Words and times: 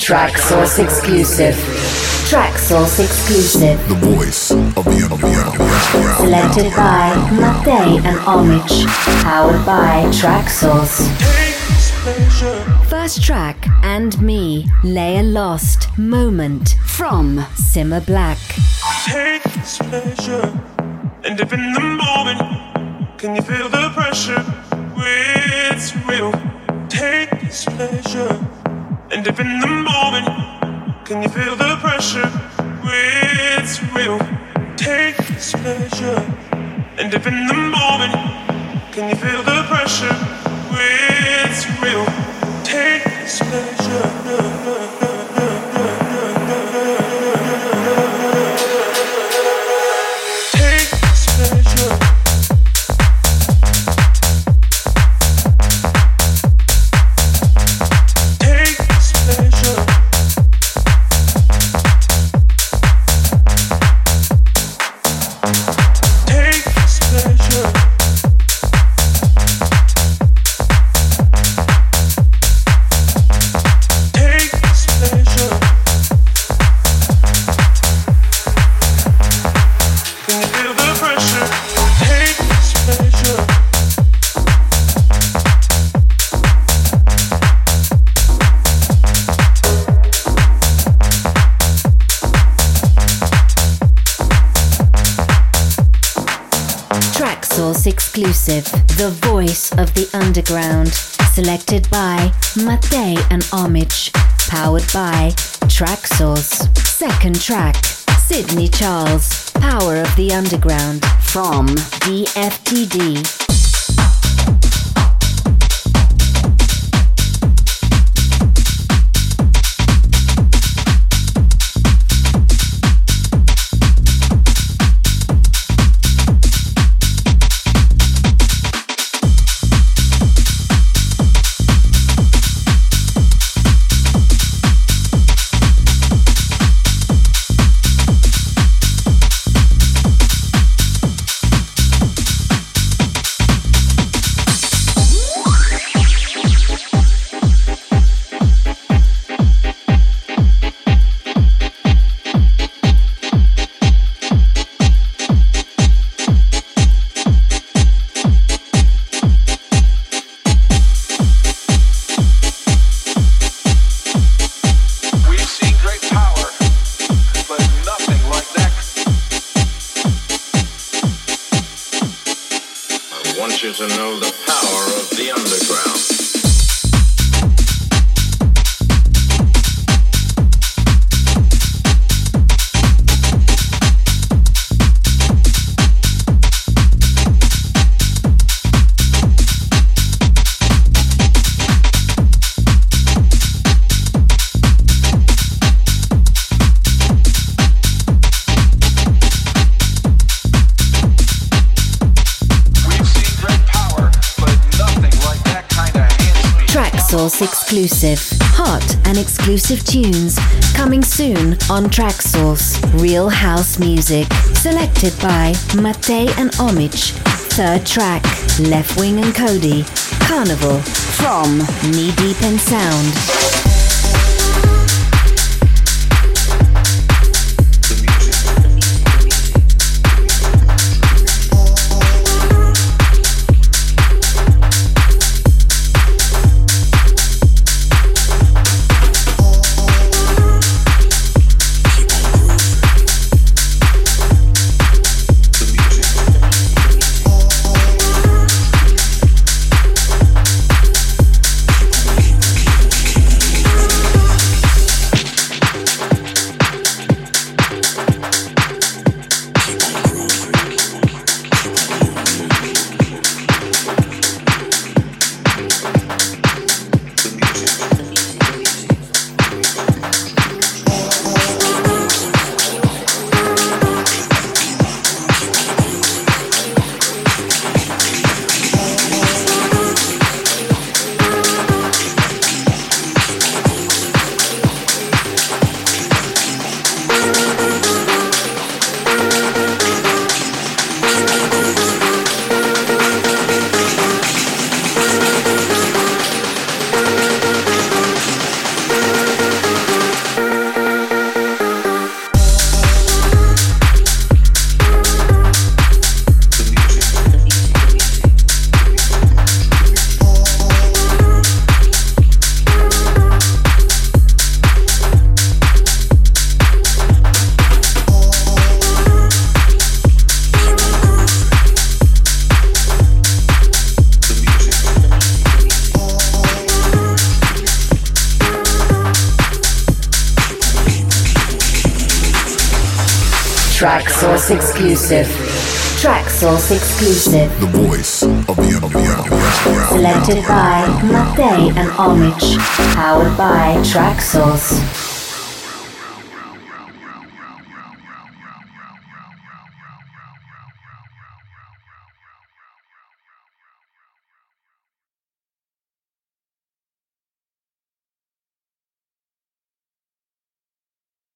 Traxsource 0.00 0.82
exclusive. 0.82 1.54
Traxsource 2.30 3.04
exclusive. 3.04 3.78
The 3.86 3.94
voice 3.96 4.50
of 4.50 4.84
the 4.86 5.08
underground. 5.10 5.56
Selected 6.16 6.74
by 6.74 7.14
Mattei 7.30 7.98
and 8.08 8.18
Omich. 8.20 8.86
Powered 9.22 9.64
by 9.66 10.04
Traxsource. 10.10 11.06
First 12.88 13.22
track 13.22 13.66
and 13.82 14.20
me, 14.22 14.66
Leah 14.82 15.22
Lost, 15.22 15.86
Moment 15.98 16.76
from 16.86 17.36
Simma 17.54 18.04
Black. 18.04 18.38
Take 19.04 19.42
this 19.42 19.76
pleasure 19.78 20.60
and 21.24 21.38
if 21.38 21.52
in 21.52 21.72
the 21.74 21.80
moment. 21.80 23.18
Can 23.18 23.36
you 23.36 23.42
feel 23.42 23.68
the 23.68 23.90
pressure? 23.90 24.42
It's 24.96 25.94
real. 26.06 26.32
Take 26.88 27.30
this 27.42 27.66
pleasure 27.66 28.49
and 29.12 29.26
if 29.26 29.40
in 29.40 29.60
the 29.60 29.66
moment. 29.66 30.26
Can 31.04 31.22
you 31.22 31.28
feel 31.28 31.56
the 31.56 31.76
pressure? 31.80 32.30
It's 32.84 33.82
real. 33.92 34.18
Take 34.76 35.16
this 35.16 35.52
pleasure 35.52 36.20
and 36.98 37.12
if 37.12 37.26
in 37.26 37.46
the 37.46 37.54
moment. 37.54 38.14
Can 38.92 39.10
you 39.10 39.16
feel 39.16 39.42
the 39.42 39.64
pressure? 39.68 40.16
It's 40.72 41.66
real. 41.82 42.04
Take 42.64 43.04
this 43.04 43.38
pleasure. 43.40 44.79
Exclusive. 98.20 98.64
The 98.98 99.08
voice 99.22 99.72
of 99.78 99.94
the 99.94 100.06
underground. 100.12 100.92
Selected 101.32 101.88
by 101.88 102.30
Mattei 102.54 103.16
and 103.30 103.42
Omich. 103.44 104.12
Powered 104.46 104.84
by 104.92 105.32
Traxsource. 105.70 106.76
Second 106.86 107.40
track. 107.40 107.82
Sidney 108.18 108.68
Charles. 108.68 109.50
Power 109.52 109.96
of 109.96 110.14
the 110.16 110.34
Underground. 110.34 111.02
From 111.22 111.68
DFTD. 111.68 113.39
You 173.62 173.72
to 173.74 173.88
know 173.88 174.18
the 174.18 174.32
power 174.46 175.00
of 175.00 175.10
the 175.10 175.30
underground. 175.30 176.09
Traxsource 207.10 207.42
exclusive. 207.42 208.38
Hot 208.54 208.96
and 209.04 209.18
exclusive 209.18 209.82
tunes 209.82 210.38
coming 210.74 211.02
soon 211.02 211.54
on 211.68 211.86
Traxsource. 211.86 212.80
Real 213.02 213.28
house 213.28 213.80
music. 213.80 214.32
Selected 214.54 215.12
by 215.20 215.52
Mattei 215.74 216.28
and 216.38 216.52
Omich. 216.52 217.10
Third 217.50 217.84
track, 217.84 218.22
Leftwing 218.62 219.20
and 219.20 219.34
Cody. 219.34 219.82
Carnival 220.28 220.78
from 221.18 221.58
Knee 221.90 222.12
Deep 222.12 222.40
in 222.42 222.60
Sound. 222.60 223.69
Traxsource 333.80 334.54
exclusive. 334.54 335.26
Traxsource 336.02 336.70
exclusive. 336.70 337.48
The 337.60 337.66
voice 337.78 338.22
of 338.22 338.54
the 338.56 338.78
underground. 338.82 339.26
Selected 339.88 340.46
by 340.46 340.86
Mattei 341.02 341.70
and 341.80 341.88
Omich. 341.92 342.58
Powered 342.94 343.34
by 343.38 343.76
Traxsource. 343.82 345.09